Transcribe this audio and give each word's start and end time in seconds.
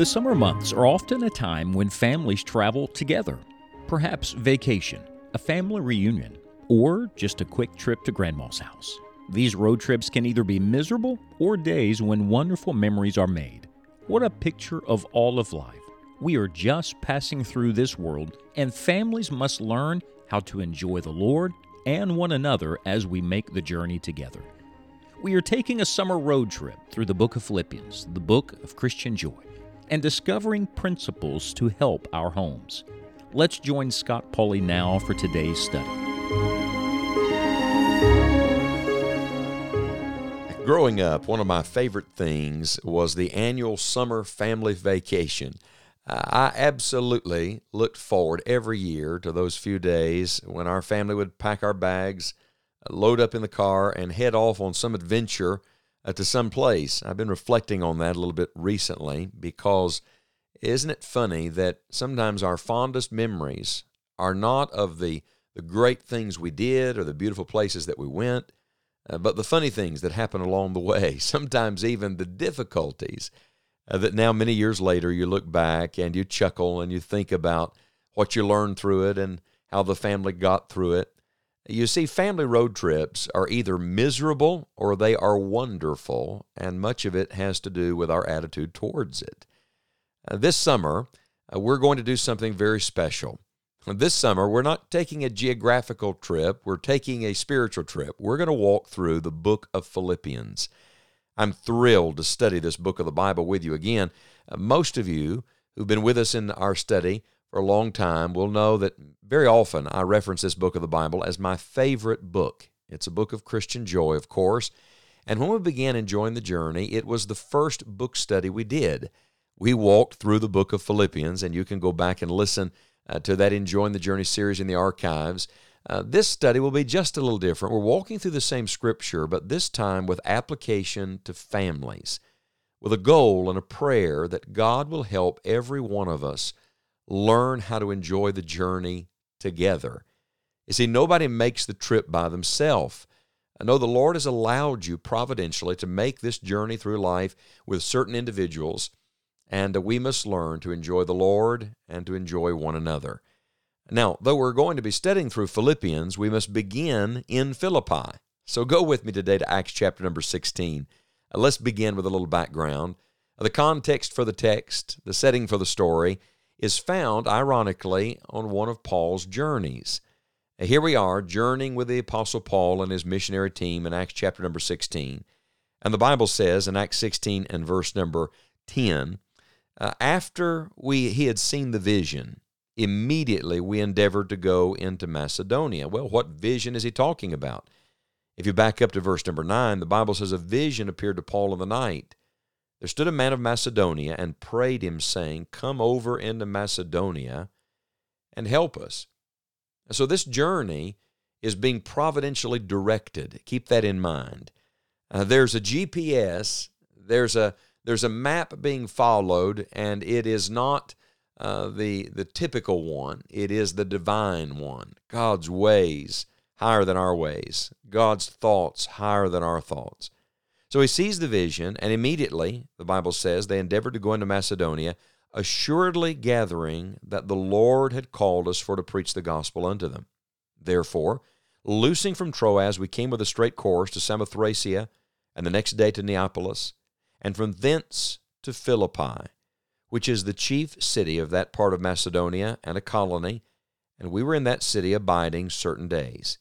The 0.00 0.06
summer 0.06 0.34
months 0.34 0.72
are 0.72 0.86
often 0.86 1.24
a 1.24 1.28
time 1.28 1.74
when 1.74 1.90
families 1.90 2.42
travel 2.42 2.86
together. 2.86 3.38
Perhaps 3.86 4.30
vacation, 4.30 5.02
a 5.34 5.38
family 5.38 5.82
reunion, 5.82 6.38
or 6.68 7.10
just 7.16 7.42
a 7.42 7.44
quick 7.44 7.76
trip 7.76 8.02
to 8.04 8.10
grandma's 8.10 8.58
house. 8.58 8.98
These 9.28 9.54
road 9.54 9.78
trips 9.78 10.08
can 10.08 10.24
either 10.24 10.42
be 10.42 10.58
miserable 10.58 11.18
or 11.38 11.58
days 11.58 12.00
when 12.00 12.30
wonderful 12.30 12.72
memories 12.72 13.18
are 13.18 13.26
made. 13.26 13.68
What 14.06 14.22
a 14.22 14.30
picture 14.30 14.82
of 14.86 15.04
all 15.12 15.38
of 15.38 15.52
life. 15.52 15.82
We 16.18 16.36
are 16.36 16.48
just 16.48 16.98
passing 17.02 17.44
through 17.44 17.74
this 17.74 17.98
world, 17.98 18.38
and 18.56 18.72
families 18.72 19.30
must 19.30 19.60
learn 19.60 20.00
how 20.28 20.40
to 20.40 20.60
enjoy 20.60 21.02
the 21.02 21.10
Lord 21.10 21.52
and 21.84 22.16
one 22.16 22.32
another 22.32 22.78
as 22.86 23.06
we 23.06 23.20
make 23.20 23.52
the 23.52 23.60
journey 23.60 23.98
together. 23.98 24.40
We 25.22 25.34
are 25.34 25.42
taking 25.42 25.82
a 25.82 25.84
summer 25.84 26.18
road 26.18 26.50
trip 26.50 26.78
through 26.90 27.04
the 27.04 27.12
book 27.12 27.36
of 27.36 27.42
Philippians, 27.42 28.06
the 28.14 28.20
book 28.20 28.54
of 28.64 28.76
Christian 28.76 29.14
joy, 29.14 29.42
and 29.90 30.00
discovering 30.00 30.66
principles 30.66 31.52
to 31.54 31.68
help 31.78 32.08
our 32.12 32.30
homes. 32.30 32.84
Let's 33.32 33.58
join 33.58 33.90
Scott 33.90 34.32
Pauley 34.32 34.62
now 34.62 34.98
for 35.00 35.14
today's 35.14 35.58
study. 35.58 35.86
Growing 40.64 41.00
up, 41.00 41.26
one 41.26 41.40
of 41.40 41.46
my 41.46 41.62
favorite 41.62 42.12
things 42.14 42.78
was 42.84 43.14
the 43.14 43.32
annual 43.32 43.76
summer 43.76 44.24
family 44.24 44.74
vacation. 44.74 45.54
I 46.06 46.52
absolutely 46.54 47.60
looked 47.72 47.96
forward 47.96 48.42
every 48.46 48.78
year 48.78 49.18
to 49.20 49.32
those 49.32 49.56
few 49.56 49.78
days 49.78 50.40
when 50.44 50.66
our 50.66 50.82
family 50.82 51.14
would 51.14 51.38
pack 51.38 51.62
our 51.62 51.74
bags, 51.74 52.34
load 52.88 53.20
up 53.20 53.34
in 53.34 53.42
the 53.42 53.48
car, 53.48 53.90
and 53.90 54.10
head 54.12 54.34
off 54.34 54.60
on 54.60 54.74
some 54.74 54.94
adventure 54.94 55.60
uh, 56.04 56.12
to 56.12 56.24
some 56.24 56.50
place. 56.50 57.02
I've 57.02 57.16
been 57.16 57.30
reflecting 57.30 57.82
on 57.82 57.98
that 57.98 58.16
a 58.16 58.18
little 58.18 58.32
bit 58.32 58.50
recently 58.54 59.28
because 59.38 60.02
isn't 60.60 60.90
it 60.90 61.04
funny 61.04 61.48
that 61.48 61.80
sometimes 61.90 62.42
our 62.42 62.56
fondest 62.56 63.12
memories 63.12 63.84
are 64.18 64.34
not 64.34 64.70
of 64.72 64.98
the, 64.98 65.22
the 65.54 65.62
great 65.62 66.02
things 66.02 66.38
we 66.38 66.50
did 66.50 66.98
or 66.98 67.04
the 67.04 67.14
beautiful 67.14 67.44
places 67.44 67.86
that 67.86 67.98
we 67.98 68.06
went, 68.06 68.52
uh, 69.08 69.18
but 69.18 69.36
the 69.36 69.44
funny 69.44 69.70
things 69.70 70.02
that 70.02 70.12
happen 70.12 70.40
along 70.40 70.72
the 70.72 70.80
way, 70.80 71.18
sometimes 71.18 71.84
even 71.84 72.16
the 72.16 72.26
difficulties 72.26 73.30
uh, 73.90 73.98
that 73.98 74.14
now, 74.14 74.32
many 74.32 74.52
years 74.52 74.80
later, 74.80 75.10
you 75.10 75.26
look 75.26 75.50
back 75.50 75.98
and 75.98 76.14
you 76.14 76.24
chuckle 76.24 76.80
and 76.80 76.92
you 76.92 77.00
think 77.00 77.32
about 77.32 77.76
what 78.14 78.36
you 78.36 78.46
learned 78.46 78.78
through 78.78 79.08
it 79.08 79.18
and 79.18 79.40
how 79.66 79.82
the 79.82 79.96
family 79.96 80.32
got 80.32 80.68
through 80.68 80.92
it. 80.92 81.12
You 81.70 81.86
see, 81.86 82.06
family 82.06 82.46
road 82.46 82.74
trips 82.74 83.28
are 83.32 83.48
either 83.48 83.78
miserable 83.78 84.68
or 84.76 84.96
they 84.96 85.14
are 85.14 85.38
wonderful, 85.38 86.46
and 86.56 86.80
much 86.80 87.04
of 87.04 87.14
it 87.14 87.32
has 87.32 87.60
to 87.60 87.70
do 87.70 87.94
with 87.94 88.10
our 88.10 88.28
attitude 88.28 88.74
towards 88.74 89.22
it. 89.22 89.46
Uh, 90.26 90.36
this 90.36 90.56
summer, 90.56 91.06
uh, 91.54 91.60
we're 91.60 91.78
going 91.78 91.96
to 91.96 92.02
do 92.02 92.16
something 92.16 92.52
very 92.52 92.80
special. 92.80 93.38
This 93.86 94.14
summer, 94.14 94.48
we're 94.48 94.62
not 94.62 94.90
taking 94.90 95.22
a 95.24 95.30
geographical 95.30 96.14
trip, 96.14 96.60
we're 96.64 96.76
taking 96.76 97.24
a 97.24 97.34
spiritual 97.34 97.84
trip. 97.84 98.16
We're 98.18 98.36
going 98.36 98.48
to 98.48 98.52
walk 98.52 98.88
through 98.88 99.20
the 99.20 99.30
book 99.30 99.68
of 99.72 99.86
Philippians. 99.86 100.68
I'm 101.36 101.52
thrilled 101.52 102.16
to 102.16 102.24
study 102.24 102.58
this 102.58 102.76
book 102.76 102.98
of 102.98 103.06
the 103.06 103.12
Bible 103.12 103.46
with 103.46 103.64
you 103.64 103.74
again. 103.74 104.10
Uh, 104.48 104.56
most 104.56 104.98
of 104.98 105.06
you 105.06 105.44
who've 105.76 105.86
been 105.86 106.02
with 106.02 106.18
us 106.18 106.34
in 106.34 106.50
our 106.50 106.74
study 106.74 107.22
for 107.50 107.58
a 107.58 107.64
long 107.64 107.92
time 107.92 108.32
will 108.32 108.48
know 108.48 108.76
that 108.76 108.94
very 109.26 109.46
often 109.46 109.88
I 109.90 110.02
reference 110.02 110.42
this 110.42 110.54
book 110.54 110.76
of 110.76 110.82
the 110.82 110.88
Bible 110.88 111.24
as 111.24 111.38
my 111.38 111.56
favorite 111.56 112.32
book. 112.32 112.68
It's 112.88 113.06
a 113.06 113.12
book 113.12 113.32
of 113.32 113.44
Christian 113.44 113.86
joy, 113.86 114.14
of 114.14 114.28
course. 114.28 114.70
And 115.26 115.38
when 115.38 115.50
we 115.50 115.58
began 115.58 115.96
enjoying 115.96 116.34
the 116.34 116.40
journey, 116.40 116.92
it 116.92 117.06
was 117.06 117.26
the 117.26 117.34
first 117.34 117.86
book 117.86 118.16
study 118.16 118.50
we 118.50 118.64
did. 118.64 119.10
We 119.58 119.74
walked 119.74 120.14
through 120.14 120.38
the 120.38 120.48
book 120.48 120.72
of 120.72 120.82
Philippians, 120.82 121.42
and 121.42 121.54
you 121.54 121.64
can 121.64 121.78
go 121.78 121.92
back 121.92 122.22
and 122.22 122.30
listen 122.30 122.72
uh, 123.08 123.20
to 123.20 123.36
that 123.36 123.52
Enjoying 123.52 123.92
the 123.92 123.98
Journey 123.98 124.24
series 124.24 124.60
in 124.60 124.66
the 124.66 124.74
archives. 124.74 125.46
Uh, 125.88 126.02
this 126.06 126.28
study 126.28 126.60
will 126.60 126.70
be 126.70 126.84
just 126.84 127.16
a 127.16 127.20
little 127.20 127.38
different. 127.38 127.74
We're 127.74 127.80
walking 127.80 128.18
through 128.18 128.32
the 128.32 128.40
same 128.40 128.66
scripture, 128.66 129.26
but 129.26 129.48
this 129.48 129.68
time 129.68 130.06
with 130.06 130.20
application 130.24 131.20
to 131.24 131.34
families, 131.34 132.20
with 132.80 132.92
a 132.92 132.98
goal 132.98 133.48
and 133.48 133.58
a 133.58 133.62
prayer 133.62 134.26
that 134.28 134.52
God 134.52 134.88
will 134.88 135.02
help 135.04 135.40
every 135.44 135.80
one 135.80 136.08
of 136.08 136.24
us 136.24 136.52
learn 137.10 137.60
how 137.60 137.78
to 137.78 137.90
enjoy 137.90 138.32
the 138.32 138.42
journey 138.42 139.08
together. 139.38 140.04
You 140.66 140.72
see, 140.74 140.86
nobody 140.86 141.26
makes 141.26 141.66
the 141.66 141.74
trip 141.74 142.10
by 142.10 142.28
themselves. 142.28 143.06
I 143.60 143.64
know 143.64 143.76
the 143.76 143.86
Lord 143.86 144.16
has 144.16 144.24
allowed 144.24 144.86
you 144.86 144.96
providentially 144.96 145.76
to 145.76 145.86
make 145.86 146.20
this 146.20 146.38
journey 146.38 146.76
through 146.76 146.98
life 146.98 147.36
with 147.66 147.82
certain 147.82 148.14
individuals, 148.14 148.90
and 149.48 149.76
we 149.76 149.98
must 149.98 150.26
learn 150.26 150.60
to 150.60 150.72
enjoy 150.72 151.04
the 151.04 151.12
Lord 151.12 151.74
and 151.88 152.06
to 152.06 152.14
enjoy 152.14 152.54
one 152.54 152.76
another. 152.76 153.20
Now, 153.90 154.16
though 154.20 154.36
we're 154.36 154.52
going 154.52 154.76
to 154.76 154.82
be 154.82 154.92
studying 154.92 155.28
through 155.28 155.48
Philippians, 155.48 156.16
we 156.16 156.30
must 156.30 156.52
begin 156.52 157.24
in 157.26 157.52
Philippi. 157.54 158.18
So 158.46 158.64
go 158.64 158.82
with 158.82 159.04
me 159.04 159.12
today 159.12 159.38
to 159.38 159.50
Acts 159.50 159.72
chapter 159.72 160.04
number 160.04 160.20
16. 160.20 160.86
Uh, 161.34 161.38
let's 161.38 161.58
begin 161.58 161.96
with 161.96 162.06
a 162.06 162.10
little 162.10 162.26
background. 162.28 162.94
Uh, 163.38 163.42
the 163.42 163.50
context 163.50 164.14
for 164.14 164.24
the 164.24 164.32
text, 164.32 165.00
the 165.04 165.12
setting 165.12 165.46
for 165.46 165.58
the 165.58 165.66
story, 165.66 166.20
is 166.60 166.78
found, 166.78 167.26
ironically, 167.26 168.20
on 168.28 168.50
one 168.50 168.68
of 168.68 168.82
Paul's 168.82 169.26
journeys. 169.26 170.00
Here 170.58 170.80
we 170.80 170.94
are, 170.94 171.22
journeying 171.22 171.74
with 171.74 171.88
the 171.88 171.98
Apostle 171.98 172.42
Paul 172.42 172.82
and 172.82 172.92
his 172.92 173.04
missionary 173.04 173.50
team 173.50 173.86
in 173.86 173.94
Acts 173.94 174.12
chapter 174.12 174.42
number 174.42 174.60
16. 174.60 175.24
And 175.80 175.94
the 175.94 175.98
Bible 175.98 176.26
says 176.26 176.68
in 176.68 176.76
Acts 176.76 176.98
16 176.98 177.46
and 177.48 177.66
verse 177.66 177.96
number 177.96 178.30
10, 178.66 179.18
uh, 179.80 179.92
after 179.98 180.68
we, 180.76 181.08
he 181.08 181.26
had 181.26 181.38
seen 181.38 181.70
the 181.70 181.78
vision, 181.78 182.40
immediately 182.76 183.58
we 183.58 183.80
endeavored 183.80 184.28
to 184.28 184.36
go 184.36 184.74
into 184.74 185.06
Macedonia. 185.06 185.88
Well, 185.88 186.10
what 186.10 186.28
vision 186.28 186.76
is 186.76 186.82
he 186.82 186.90
talking 186.90 187.32
about? 187.32 187.70
If 188.36 188.46
you 188.46 188.52
back 188.52 188.82
up 188.82 188.92
to 188.92 189.00
verse 189.00 189.26
number 189.26 189.42
9, 189.44 189.80
the 189.80 189.86
Bible 189.86 190.12
says, 190.12 190.32
A 190.32 190.38
vision 190.38 190.90
appeared 190.90 191.16
to 191.16 191.22
Paul 191.22 191.54
in 191.54 191.58
the 191.58 191.66
night. 191.66 192.14
There 192.80 192.88
stood 192.88 193.08
a 193.08 193.12
man 193.12 193.32
of 193.32 193.40
Macedonia 193.40 194.16
and 194.18 194.40
prayed 194.40 194.82
him, 194.82 195.00
saying, 195.00 195.48
Come 195.50 195.80
over 195.80 196.18
into 196.18 196.46
Macedonia 196.46 197.50
and 198.32 198.46
help 198.46 198.76
us. 198.76 199.06
So 199.90 200.06
this 200.06 200.24
journey 200.24 200.96
is 201.42 201.54
being 201.54 201.80
providentially 201.80 202.58
directed. 202.58 203.40
Keep 203.44 203.68
that 203.68 203.84
in 203.84 204.00
mind. 204.00 204.50
Uh, 205.10 205.24
there's 205.24 205.54
a 205.54 205.60
GPS, 205.60 206.68
there's 206.96 207.36
a 207.36 207.54
there's 207.84 208.04
a 208.04 208.10
map 208.10 208.60
being 208.60 208.86
followed, 208.86 209.66
and 209.72 210.04
it 210.04 210.26
is 210.26 210.48
not 210.48 210.94
uh, 211.38 211.68
the 211.68 212.08
the 212.12 212.24
typical 212.24 212.84
one. 212.84 213.22
It 213.28 213.50
is 213.50 213.74
the 213.74 213.84
divine 213.84 214.58
one. 214.58 214.94
God's 215.08 215.50
ways 215.50 216.26
higher 216.56 216.84
than 216.84 216.96
our 216.96 217.16
ways. 217.16 217.72
God's 217.88 218.28
thoughts 218.28 218.86
higher 218.86 219.28
than 219.28 219.42
our 219.42 219.60
thoughts. 219.60 220.10
So 220.70 220.80
he 220.80 220.86
sees 220.86 221.18
the 221.18 221.28
vision, 221.28 221.76
and 221.80 221.92
immediately, 221.92 222.66
the 222.78 222.84
Bible 222.84 223.12
says, 223.12 223.46
they 223.46 223.58
endeavored 223.58 223.94
to 223.94 224.00
go 224.00 224.14
into 224.14 224.26
Macedonia, 224.26 224.96
assuredly 225.32 226.14
gathering 226.14 226.98
that 227.02 227.28
the 227.28 227.36
Lord 227.36 227.92
had 227.92 228.12
called 228.12 228.46
us 228.46 228.60
for 228.60 228.76
to 228.76 228.82
preach 228.82 229.14
the 229.14 229.22
gospel 229.22 229.66
unto 229.66 229.88
them. 229.88 230.06
Therefore, 230.60 231.22
loosing 231.64 232.14
from 232.14 232.32
Troas, 232.32 232.78
we 232.78 232.88
came 232.88 233.10
with 233.10 233.20
a 233.20 233.26
straight 233.26 233.56
course 233.56 233.90
to 233.90 233.98
Samothracia, 233.98 234.88
and 235.34 235.44
the 235.44 235.50
next 235.50 235.72
day 235.72 235.90
to 235.90 236.02
Neapolis, 236.02 236.72
and 237.20 237.36
from 237.36 237.52
thence 237.52 238.18
to 238.42 238.52
Philippi 238.52 239.28
which 239.90 240.08
is 240.08 240.24
the 240.24 240.32
chief 240.32 240.80
city 240.82 241.18
of 241.18 241.30
that 241.30 241.52
part 241.52 241.74
of 241.74 241.80
Macedonia 241.80 242.58
and 242.64 242.78
a 242.78 242.80
colony, 242.80 243.42
and 243.98 244.10
we 244.10 244.22
were 244.22 244.34
in 244.34 244.44
that 244.44 244.62
city 244.62 244.94
abiding 244.94 245.50
certain 245.50 245.88
days. 245.88 246.38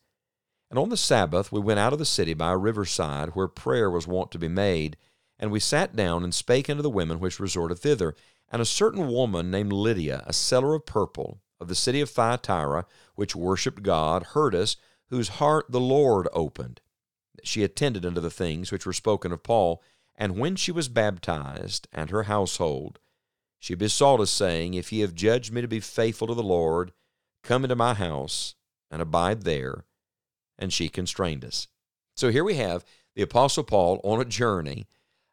And 0.69 0.77
on 0.77 0.89
the 0.89 0.97
Sabbath 0.97 1.51
we 1.51 1.59
went 1.59 1.79
out 1.79 1.93
of 1.93 1.99
the 1.99 2.05
city 2.05 2.33
by 2.33 2.51
a 2.51 2.57
riverside 2.57 3.29
where 3.29 3.47
prayer 3.47 3.89
was 3.89 4.07
wont 4.07 4.31
to 4.31 4.39
be 4.39 4.47
made, 4.47 4.97
and 5.39 5.51
we 5.51 5.59
sat 5.59 5.95
down 5.95 6.23
and 6.23 6.33
spake 6.33 6.69
unto 6.69 6.81
the 6.81 6.89
women 6.89 7.19
which 7.19 7.39
resorted 7.39 7.79
thither. 7.79 8.15
And 8.51 8.61
a 8.61 8.65
certain 8.65 9.07
woman 9.07 9.51
named 9.51 9.71
Lydia, 9.71 10.23
a 10.25 10.33
seller 10.33 10.73
of 10.73 10.85
purple, 10.85 11.39
of 11.59 11.67
the 11.67 11.75
city 11.75 12.01
of 12.01 12.09
Thyatira, 12.09 12.85
which 13.15 13.35
worshipped 13.35 13.83
God, 13.83 14.23
heard 14.33 14.55
us, 14.55 14.75
whose 15.09 15.29
heart 15.29 15.65
the 15.69 15.79
Lord 15.79 16.27
opened. 16.33 16.81
She 17.43 17.63
attended 17.63 18.05
unto 18.05 18.19
the 18.19 18.31
things 18.31 18.71
which 18.71 18.85
were 18.85 18.93
spoken 18.93 19.31
of 19.31 19.43
Paul, 19.43 19.83
and 20.15 20.37
when 20.37 20.55
she 20.55 20.71
was 20.71 20.89
baptized, 20.89 21.87
and 21.93 22.09
her 22.09 22.23
household, 22.23 22.99
she 23.59 23.75
besought 23.75 24.19
us, 24.19 24.31
saying, 24.31 24.73
If 24.73 24.91
ye 24.91 25.01
have 25.01 25.13
judged 25.13 25.51
me 25.51 25.61
to 25.61 25.67
be 25.67 25.79
faithful 25.79 26.27
to 26.27 26.33
the 26.33 26.43
Lord, 26.43 26.91
come 27.43 27.63
into 27.63 27.75
my 27.75 27.93
house 27.93 28.55
and 28.89 29.01
abide 29.01 29.43
there. 29.43 29.85
And 30.59 30.71
she 30.71 30.89
constrained 30.89 31.43
us. 31.43 31.67
So 32.15 32.29
here 32.29 32.43
we 32.43 32.55
have 32.55 32.85
the 33.15 33.23
Apostle 33.23 33.63
Paul 33.63 33.99
on 34.03 34.21
a 34.21 34.25
journey 34.25 34.87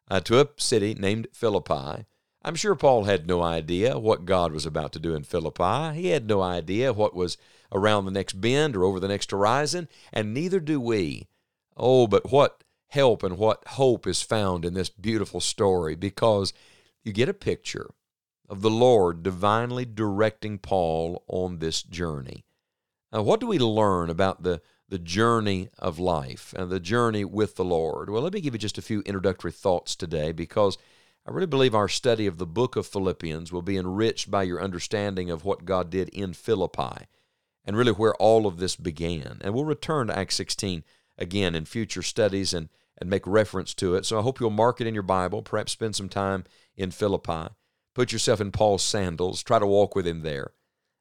uh, 0.09 0.21
to 0.21 0.39
a 0.39 0.47
city 0.57 0.95
named 0.95 1.27
Philippi. 1.33 2.05
I'm 2.43 2.55
sure 2.55 2.75
Paul 2.75 3.03
had 3.03 3.27
no 3.27 3.43
idea 3.43 3.99
what 3.99 4.25
God 4.25 4.53
was 4.53 4.65
about 4.65 4.93
to 4.93 4.99
do 4.99 5.13
in 5.13 5.23
Philippi. 5.23 5.99
He 5.99 6.07
had 6.07 6.27
no 6.27 6.41
idea 6.41 6.93
what 6.93 7.13
was 7.13 7.37
around 7.73 8.05
the 8.05 8.11
next 8.11 8.39
bend 8.39 8.75
or 8.75 8.85
over 8.85 8.99
the 8.99 9.07
next 9.09 9.31
horizon, 9.31 9.89
and 10.13 10.33
neither 10.33 10.61
do 10.61 10.79
we. 10.79 11.27
Oh, 11.75 12.07
but 12.07 12.31
what 12.31 12.63
help 12.89 13.21
and 13.21 13.37
what 13.37 13.67
hope 13.67 14.07
is 14.07 14.21
found 14.21 14.63
in 14.63 14.73
this 14.73 14.89
beautiful 14.89 15.41
story 15.41 15.95
because 15.95 16.53
you 17.03 17.11
get 17.11 17.27
a 17.27 17.33
picture 17.33 17.89
of 18.49 18.61
the 18.61 18.69
Lord 18.69 19.23
divinely 19.23 19.83
directing 19.83 20.57
Paul 20.57 21.23
on 21.27 21.59
this 21.59 21.83
journey. 21.83 22.45
Now, 23.11 23.23
what 23.23 23.39
do 23.39 23.47
we 23.47 23.59
learn 23.59 24.09
about 24.09 24.43
the, 24.43 24.61
the 24.89 24.99
journey 24.99 25.69
of 25.77 25.99
life 25.99 26.53
and 26.57 26.69
the 26.69 26.79
journey 26.79 27.25
with 27.25 27.55
the 27.55 27.65
Lord? 27.65 28.09
Well, 28.09 28.21
let 28.21 28.33
me 28.33 28.41
give 28.41 28.53
you 28.53 28.59
just 28.59 28.77
a 28.77 28.81
few 28.81 29.01
introductory 29.01 29.51
thoughts 29.51 29.95
today 29.95 30.31
because 30.31 30.77
I 31.27 31.31
really 31.31 31.47
believe 31.47 31.75
our 31.75 31.89
study 31.89 32.25
of 32.25 32.37
the 32.37 32.45
book 32.45 32.75
of 32.75 32.87
Philippians 32.87 33.51
will 33.51 33.61
be 33.61 33.77
enriched 33.77 34.31
by 34.31 34.43
your 34.43 34.61
understanding 34.61 35.29
of 35.29 35.43
what 35.43 35.65
God 35.65 35.89
did 35.89 36.09
in 36.09 36.33
Philippi 36.33 37.07
and 37.65 37.75
really 37.75 37.91
where 37.91 38.15
all 38.15 38.47
of 38.47 38.57
this 38.57 38.77
began. 38.77 39.39
And 39.41 39.53
we'll 39.53 39.65
return 39.65 40.07
to 40.07 40.17
Acts 40.17 40.35
16 40.35 40.85
again 41.17 41.53
in 41.53 41.65
future 41.65 42.01
studies 42.01 42.53
and, 42.53 42.69
and 42.97 43.09
make 43.09 43.27
reference 43.27 43.73
to 43.75 43.95
it. 43.95 44.05
So 44.05 44.17
I 44.17 44.21
hope 44.21 44.39
you'll 44.39 44.51
mark 44.51 44.79
it 44.79 44.87
in 44.87 44.93
your 44.93 45.03
Bible, 45.03 45.41
perhaps 45.41 45.73
spend 45.73 45.97
some 45.97 46.07
time 46.07 46.45
in 46.77 46.91
Philippi. 46.91 47.49
Put 47.93 48.13
yourself 48.13 48.39
in 48.39 48.51
Paul's 48.51 48.83
sandals, 48.83 49.43
try 49.43 49.59
to 49.59 49.67
walk 49.67 49.95
with 49.95 50.07
him 50.07 50.21
there. 50.21 50.51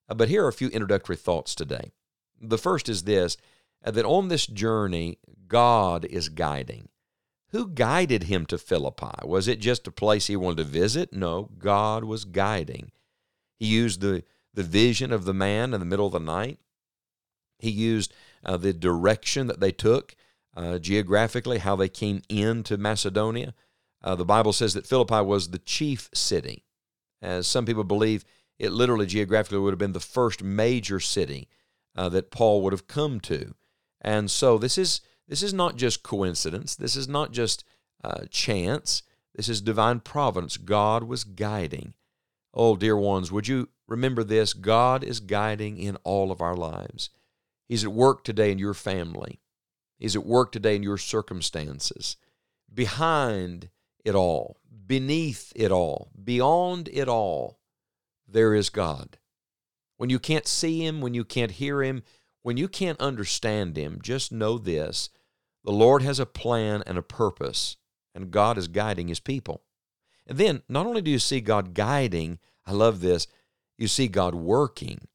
Uh, 0.08 0.14
but 0.14 0.28
here 0.28 0.44
are 0.44 0.48
a 0.48 0.52
few 0.52 0.68
introductory 0.68 1.16
thoughts 1.16 1.54
today. 1.54 1.92
The 2.40 2.58
first 2.58 2.88
is 2.88 3.04
this 3.04 3.36
that 3.82 4.04
on 4.04 4.28
this 4.28 4.46
journey, 4.46 5.18
God 5.48 6.04
is 6.04 6.28
guiding. 6.28 6.88
Who 7.50 7.68
guided 7.68 8.24
him 8.24 8.44
to 8.46 8.58
Philippi? 8.58 9.24
Was 9.24 9.48
it 9.48 9.60
just 9.60 9.86
a 9.86 9.92
place 9.92 10.26
he 10.26 10.36
wanted 10.36 10.58
to 10.58 10.64
visit? 10.64 11.12
No, 11.12 11.50
God 11.58 12.04
was 12.04 12.24
guiding. 12.24 12.90
He 13.58 13.66
used 13.66 14.00
the, 14.00 14.24
the 14.52 14.62
vision 14.62 15.12
of 15.12 15.24
the 15.24 15.34
man 15.34 15.72
in 15.72 15.80
the 15.80 15.86
middle 15.86 16.06
of 16.06 16.12
the 16.12 16.18
night. 16.18 16.58
He 17.58 17.70
used 17.70 18.12
uh, 18.44 18.56
the 18.56 18.72
direction 18.72 19.46
that 19.46 19.60
they 19.60 19.72
took 19.72 20.14
uh, 20.56 20.78
geographically, 20.78 21.58
how 21.58 21.76
they 21.76 21.88
came 21.88 22.22
into 22.28 22.76
Macedonia. 22.76 23.54
Uh, 24.02 24.14
the 24.14 24.24
Bible 24.24 24.52
says 24.52 24.74
that 24.74 24.86
Philippi 24.86 25.20
was 25.20 25.48
the 25.48 25.58
chief 25.58 26.10
city. 26.12 26.64
As 27.22 27.46
some 27.46 27.64
people 27.64 27.84
believe, 27.84 28.24
it 28.58 28.72
literally 28.72 29.06
geographically 29.06 29.58
would 29.58 29.72
have 29.72 29.78
been 29.78 29.92
the 29.92 30.00
first 30.00 30.42
major 30.42 31.00
city 31.00 31.48
uh, 31.94 32.08
that 32.10 32.30
Paul 32.30 32.62
would 32.62 32.72
have 32.72 32.86
come 32.86 33.20
to. 33.20 33.54
And 34.00 34.30
so 34.30 34.58
this 34.58 34.78
is 34.78 35.00
this 35.28 35.42
is 35.42 35.52
not 35.52 35.76
just 35.76 36.02
coincidence. 36.02 36.76
This 36.76 36.96
is 36.96 37.08
not 37.08 37.32
just 37.32 37.64
uh, 38.04 38.26
chance. 38.30 39.02
This 39.34 39.48
is 39.48 39.60
divine 39.60 40.00
providence. 40.00 40.56
God 40.56 41.04
was 41.04 41.24
guiding. 41.24 41.94
Oh, 42.54 42.76
dear 42.76 42.96
ones, 42.96 43.30
would 43.30 43.48
you 43.48 43.68
remember 43.86 44.24
this? 44.24 44.52
God 44.52 45.04
is 45.04 45.20
guiding 45.20 45.78
in 45.78 45.96
all 46.04 46.30
of 46.30 46.40
our 46.40 46.56
lives. 46.56 47.10
He's 47.66 47.84
at 47.84 47.92
work 47.92 48.24
today 48.24 48.50
in 48.52 48.58
your 48.58 48.74
family. 48.74 49.40
He's 49.98 50.16
at 50.16 50.24
work 50.24 50.52
today 50.52 50.76
in 50.76 50.82
your 50.82 50.98
circumstances. 50.98 52.16
Behind 52.72 53.70
it 54.04 54.14
all, 54.14 54.58
beneath 54.86 55.52
it 55.56 55.72
all, 55.72 56.10
beyond 56.22 56.88
it 56.92 57.08
all, 57.08 57.58
there 58.28 58.54
is 58.54 58.70
God. 58.70 59.18
When 59.96 60.10
you 60.10 60.18
can't 60.18 60.46
see 60.46 60.84
Him, 60.84 61.00
when 61.00 61.14
you 61.14 61.24
can't 61.24 61.52
hear 61.52 61.82
Him, 61.82 62.02
when 62.46 62.56
you 62.56 62.68
can't 62.68 63.00
understand 63.00 63.76
Him, 63.76 63.98
just 64.00 64.30
know 64.30 64.56
this 64.56 65.10
the 65.64 65.72
Lord 65.72 66.02
has 66.02 66.20
a 66.20 66.26
plan 66.26 66.80
and 66.86 66.96
a 66.96 67.02
purpose, 67.02 67.76
and 68.14 68.30
God 68.30 68.56
is 68.56 68.68
guiding 68.68 69.08
His 69.08 69.18
people. 69.18 69.62
And 70.28 70.38
then, 70.38 70.62
not 70.68 70.86
only 70.86 71.02
do 71.02 71.10
you 71.10 71.18
see 71.18 71.40
God 71.40 71.74
guiding, 71.74 72.38
I 72.64 72.70
love 72.70 73.00
this, 73.00 73.26
you 73.76 73.88
see 73.88 74.06
God 74.06 74.36
working. 74.36 75.08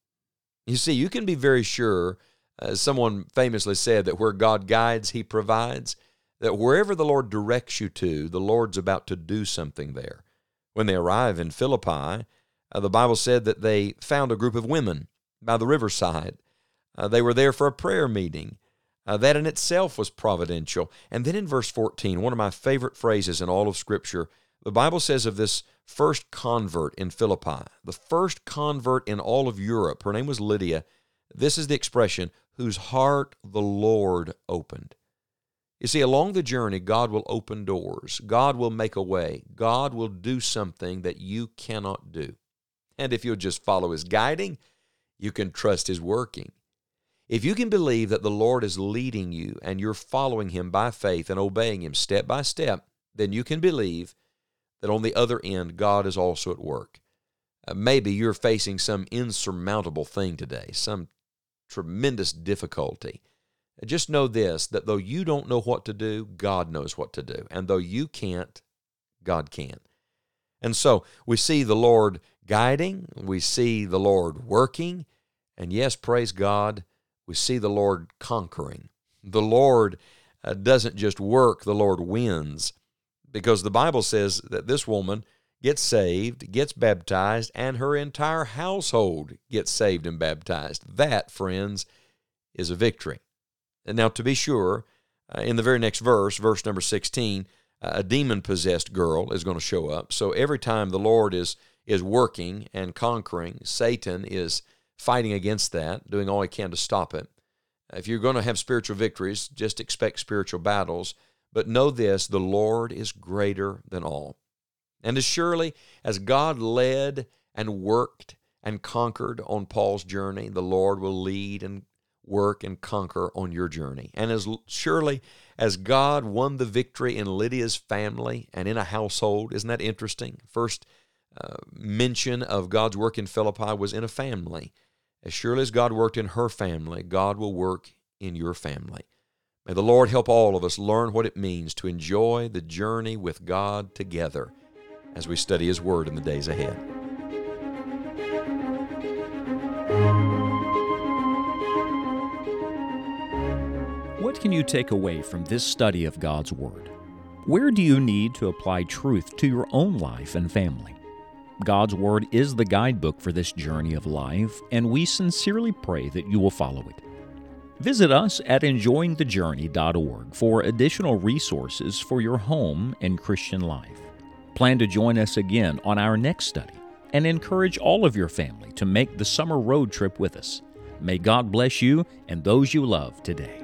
You 0.67 0.75
see, 0.75 0.91
you 0.91 1.07
can 1.07 1.25
be 1.25 1.35
very 1.35 1.63
sure, 1.63 2.17
as 2.59 2.81
someone 2.81 3.27
famously 3.33 3.75
said, 3.75 4.03
that 4.03 4.19
where 4.19 4.33
God 4.33 4.67
guides, 4.67 5.11
He 5.11 5.23
provides 5.23 5.95
that 6.41 6.57
wherever 6.57 6.95
the 6.95 7.05
Lord 7.05 7.29
directs 7.29 7.79
you 7.79 7.87
to, 7.87 8.27
the 8.27 8.41
Lord's 8.41 8.77
about 8.77 9.07
to 9.07 9.15
do 9.15 9.45
something 9.45 9.93
there. 9.93 10.25
When 10.73 10.85
they 10.85 10.95
arrive 10.95 11.39
in 11.39 11.51
Philippi, 11.51 12.25
uh, 12.73 12.79
the 12.81 12.89
Bible 12.89 13.15
said 13.15 13.45
that 13.45 13.61
they 13.61 13.93
found 14.01 14.33
a 14.33 14.35
group 14.35 14.53
of 14.53 14.65
women 14.65 15.07
by 15.41 15.55
the 15.55 15.65
riverside. 15.65 16.35
Uh, 16.97 17.07
they 17.07 17.21
were 17.21 17.33
there 17.33 17.53
for 17.53 17.67
a 17.67 17.71
prayer 17.71 18.07
meeting. 18.07 18.57
Uh, 19.05 19.17
that 19.17 19.35
in 19.35 19.45
itself 19.45 19.97
was 19.97 20.09
providential. 20.09 20.91
And 21.09 21.25
then 21.25 21.35
in 21.35 21.47
verse 21.47 21.71
14, 21.71 22.21
one 22.21 22.33
of 22.33 22.37
my 22.37 22.51
favorite 22.51 22.95
phrases 22.95 23.41
in 23.41 23.49
all 23.49 23.67
of 23.67 23.75
Scripture, 23.75 24.29
the 24.63 24.71
Bible 24.71 24.99
says 24.99 25.25
of 25.25 25.37
this 25.37 25.63
first 25.85 26.29
convert 26.31 26.93
in 26.95 27.09
Philippi, 27.09 27.65
the 27.83 27.93
first 27.93 28.45
convert 28.45 29.07
in 29.07 29.19
all 29.19 29.47
of 29.47 29.59
Europe, 29.59 30.03
her 30.03 30.13
name 30.13 30.27
was 30.27 30.39
Lydia. 30.39 30.85
This 31.33 31.57
is 31.57 31.67
the 31.67 31.75
expression, 31.75 32.29
whose 32.57 32.77
heart 32.77 33.35
the 33.43 33.61
Lord 33.61 34.33
opened. 34.47 34.95
You 35.79 35.87
see, 35.87 36.01
along 36.01 36.33
the 36.33 36.43
journey, 36.43 36.79
God 36.79 37.09
will 37.09 37.25
open 37.25 37.65
doors. 37.65 38.21
God 38.27 38.55
will 38.55 38.69
make 38.69 38.95
a 38.95 39.01
way. 39.01 39.41
God 39.55 39.95
will 39.95 40.09
do 40.09 40.39
something 40.39 41.01
that 41.01 41.19
you 41.19 41.47
cannot 41.57 42.11
do. 42.11 42.35
And 42.99 43.11
if 43.11 43.25
you'll 43.25 43.35
just 43.35 43.65
follow 43.65 43.91
His 43.91 44.03
guiding, 44.03 44.59
you 45.17 45.31
can 45.31 45.51
trust 45.51 45.87
His 45.87 45.99
working. 45.99 46.51
If 47.31 47.45
you 47.45 47.55
can 47.55 47.69
believe 47.69 48.09
that 48.09 48.23
the 48.23 48.29
Lord 48.29 48.61
is 48.61 48.77
leading 48.77 49.31
you 49.31 49.57
and 49.61 49.79
you're 49.79 49.93
following 49.93 50.49
Him 50.49 50.69
by 50.69 50.91
faith 50.91 51.29
and 51.29 51.39
obeying 51.39 51.81
Him 51.81 51.93
step 51.93 52.27
by 52.27 52.41
step, 52.41 52.85
then 53.15 53.31
you 53.31 53.45
can 53.45 53.61
believe 53.61 54.15
that 54.81 54.89
on 54.89 55.01
the 55.01 55.15
other 55.15 55.39
end, 55.41 55.77
God 55.77 56.05
is 56.05 56.17
also 56.17 56.51
at 56.51 56.59
work. 56.59 56.99
Uh, 57.65 57.73
maybe 57.73 58.11
you're 58.11 58.33
facing 58.33 58.77
some 58.77 59.07
insurmountable 59.11 60.03
thing 60.03 60.35
today, 60.35 60.71
some 60.73 61.07
tremendous 61.69 62.33
difficulty. 62.33 63.21
Just 63.85 64.09
know 64.09 64.27
this 64.27 64.67
that 64.67 64.85
though 64.85 64.97
you 64.97 65.23
don't 65.23 65.47
know 65.47 65.61
what 65.61 65.85
to 65.85 65.93
do, 65.93 66.25
God 66.25 66.69
knows 66.69 66.97
what 66.97 67.13
to 67.13 67.23
do. 67.23 67.47
And 67.49 67.69
though 67.69 67.77
you 67.77 68.09
can't, 68.09 68.61
God 69.23 69.51
can. 69.51 69.79
And 70.61 70.75
so 70.75 71.05
we 71.25 71.37
see 71.37 71.63
the 71.63 71.77
Lord 71.77 72.19
guiding, 72.45 73.07
we 73.15 73.39
see 73.39 73.85
the 73.85 73.99
Lord 73.99 74.43
working, 74.43 75.05
and 75.57 75.71
yes, 75.71 75.95
praise 75.95 76.33
God, 76.33 76.83
we 77.27 77.35
see 77.35 77.57
the 77.57 77.69
Lord 77.69 78.07
conquering. 78.19 78.89
The 79.23 79.41
Lord 79.41 79.97
uh, 80.43 80.53
doesn't 80.53 80.95
just 80.95 81.19
work, 81.19 81.63
the 81.63 81.75
Lord 81.75 81.99
wins. 81.99 82.73
Because 83.31 83.63
the 83.63 83.71
Bible 83.71 84.01
says 84.01 84.41
that 84.49 84.67
this 84.67 84.87
woman 84.87 85.23
gets 85.61 85.81
saved, 85.81 86.51
gets 86.51 86.73
baptized, 86.73 87.51
and 87.55 87.77
her 87.77 87.95
entire 87.95 88.45
household 88.45 89.33
gets 89.49 89.71
saved 89.71 90.05
and 90.05 90.19
baptized. 90.19 90.97
That, 90.97 91.31
friends, 91.31 91.85
is 92.53 92.69
a 92.69 92.75
victory. 92.75 93.19
And 93.85 93.95
now, 93.95 94.09
to 94.09 94.23
be 94.23 94.33
sure, 94.33 94.85
uh, 95.33 95.41
in 95.41 95.55
the 95.55 95.63
very 95.63 95.79
next 95.79 95.99
verse, 95.99 96.37
verse 96.37 96.65
number 96.65 96.81
16, 96.81 97.47
uh, 97.81 97.91
a 97.93 98.03
demon 98.03 98.41
possessed 98.41 98.93
girl 98.93 99.31
is 99.31 99.43
going 99.43 99.57
to 99.57 99.61
show 99.61 99.89
up. 99.89 100.11
So 100.11 100.31
every 100.31 100.59
time 100.59 100.89
the 100.89 100.99
Lord 100.99 101.33
is, 101.33 101.55
is 101.85 102.03
working 102.03 102.67
and 102.73 102.93
conquering, 102.93 103.59
Satan 103.63 104.25
is 104.25 104.61
fighting 105.01 105.33
against 105.33 105.71
that, 105.71 106.07
doing 106.11 106.29
all 106.29 106.43
he 106.43 106.47
can 106.47 106.69
to 106.69 106.77
stop 106.77 107.15
it. 107.15 107.27
If 107.91 108.07
you're 108.07 108.19
going 108.19 108.35
to 108.35 108.43
have 108.43 108.59
spiritual 108.59 108.95
victories, 108.95 109.47
just 109.47 109.79
expect 109.79 110.19
spiritual 110.19 110.59
battles. 110.59 111.15
But 111.51 111.67
know 111.67 111.89
this 111.89 112.27
the 112.27 112.39
Lord 112.39 112.91
is 112.91 113.11
greater 113.11 113.81
than 113.89 114.03
all. 114.03 114.37
And 115.03 115.17
as 115.17 115.25
surely 115.25 115.73
as 116.03 116.19
God 116.19 116.59
led 116.59 117.25
and 117.55 117.81
worked 117.81 118.35
and 118.61 118.83
conquered 118.83 119.41
on 119.47 119.65
Paul's 119.65 120.03
journey, 120.03 120.49
the 120.49 120.61
Lord 120.61 120.99
will 120.99 121.19
lead 121.19 121.63
and 121.63 121.81
work 122.23 122.63
and 122.63 122.79
conquer 122.79 123.31
on 123.35 123.51
your 123.51 123.67
journey. 123.67 124.11
And 124.13 124.31
as 124.31 124.47
surely 124.67 125.23
as 125.57 125.77
God 125.77 126.25
won 126.25 126.57
the 126.57 126.65
victory 126.65 127.17
in 127.17 127.25
Lydia's 127.25 127.75
family 127.75 128.47
and 128.53 128.67
in 128.67 128.77
a 128.77 128.83
household, 128.83 129.51
isn't 129.51 129.67
that 129.67 129.81
interesting? 129.81 130.37
First 130.47 130.85
uh, 131.35 131.55
mention 131.73 132.43
of 132.43 132.69
God's 132.69 132.95
work 132.95 133.17
in 133.17 133.25
Philippi 133.25 133.73
was 133.73 133.93
in 133.93 134.03
a 134.03 134.07
family. 134.07 134.71
As 135.23 135.33
surely 135.33 135.61
as 135.61 135.69
God 135.69 135.93
worked 135.93 136.17
in 136.17 136.29
her 136.29 136.49
family, 136.49 137.03
God 137.03 137.37
will 137.37 137.53
work 137.53 137.93
in 138.19 138.35
your 138.35 138.55
family. 138.55 139.03
May 139.67 139.73
the 139.73 139.83
Lord 139.83 140.09
help 140.09 140.27
all 140.27 140.55
of 140.55 140.63
us 140.63 140.79
learn 140.79 141.13
what 141.13 141.27
it 141.27 141.37
means 141.37 141.75
to 141.75 141.87
enjoy 141.87 142.49
the 142.51 142.61
journey 142.61 143.15
with 143.15 143.45
God 143.45 143.93
together 143.93 144.51
as 145.15 145.27
we 145.27 145.35
study 145.35 145.67
His 145.67 145.79
Word 145.79 146.07
in 146.07 146.15
the 146.15 146.21
days 146.21 146.47
ahead. 146.47 146.75
What 154.19 154.39
can 154.39 154.51
you 154.51 154.63
take 154.63 154.89
away 154.89 155.21
from 155.21 155.45
this 155.45 155.63
study 155.63 156.05
of 156.05 156.19
God's 156.19 156.51
Word? 156.51 156.89
Where 157.45 157.69
do 157.69 157.83
you 157.83 157.99
need 157.99 158.33
to 158.35 158.47
apply 158.47 158.83
truth 158.83 159.35
to 159.37 159.47
your 159.47 159.67
own 159.71 159.99
life 159.99 160.33
and 160.33 160.51
family? 160.51 160.95
God's 161.61 161.95
Word 161.95 162.27
is 162.31 162.55
the 162.55 162.65
guidebook 162.65 163.21
for 163.21 163.31
this 163.31 163.51
journey 163.51 163.93
of 163.93 164.05
life, 164.05 164.59
and 164.71 164.89
we 164.89 165.05
sincerely 165.05 165.71
pray 165.71 166.09
that 166.09 166.27
you 166.27 166.39
will 166.39 166.51
follow 166.51 166.81
it. 166.89 167.01
Visit 167.79 168.11
us 168.11 168.41
at 168.45 168.61
enjoyingthejourney.org 168.61 170.35
for 170.35 170.61
additional 170.61 171.15
resources 171.15 171.99
for 171.99 172.21
your 172.21 172.37
home 172.37 172.95
and 173.01 173.17
Christian 173.17 173.61
life. 173.61 174.01
Plan 174.55 174.77
to 174.79 174.87
join 174.87 175.17
us 175.17 175.37
again 175.37 175.79
on 175.83 175.97
our 175.97 176.17
next 176.17 176.45
study 176.45 176.73
and 177.13 177.25
encourage 177.25 177.77
all 177.77 178.05
of 178.05 178.15
your 178.15 178.29
family 178.29 178.71
to 178.73 178.85
make 178.85 179.17
the 179.17 179.25
summer 179.25 179.59
road 179.59 179.91
trip 179.91 180.19
with 180.19 180.35
us. 180.35 180.61
May 180.99 181.17
God 181.17 181.51
bless 181.51 181.81
you 181.81 182.05
and 182.27 182.43
those 182.43 182.73
you 182.73 182.85
love 182.85 183.23
today. 183.23 183.63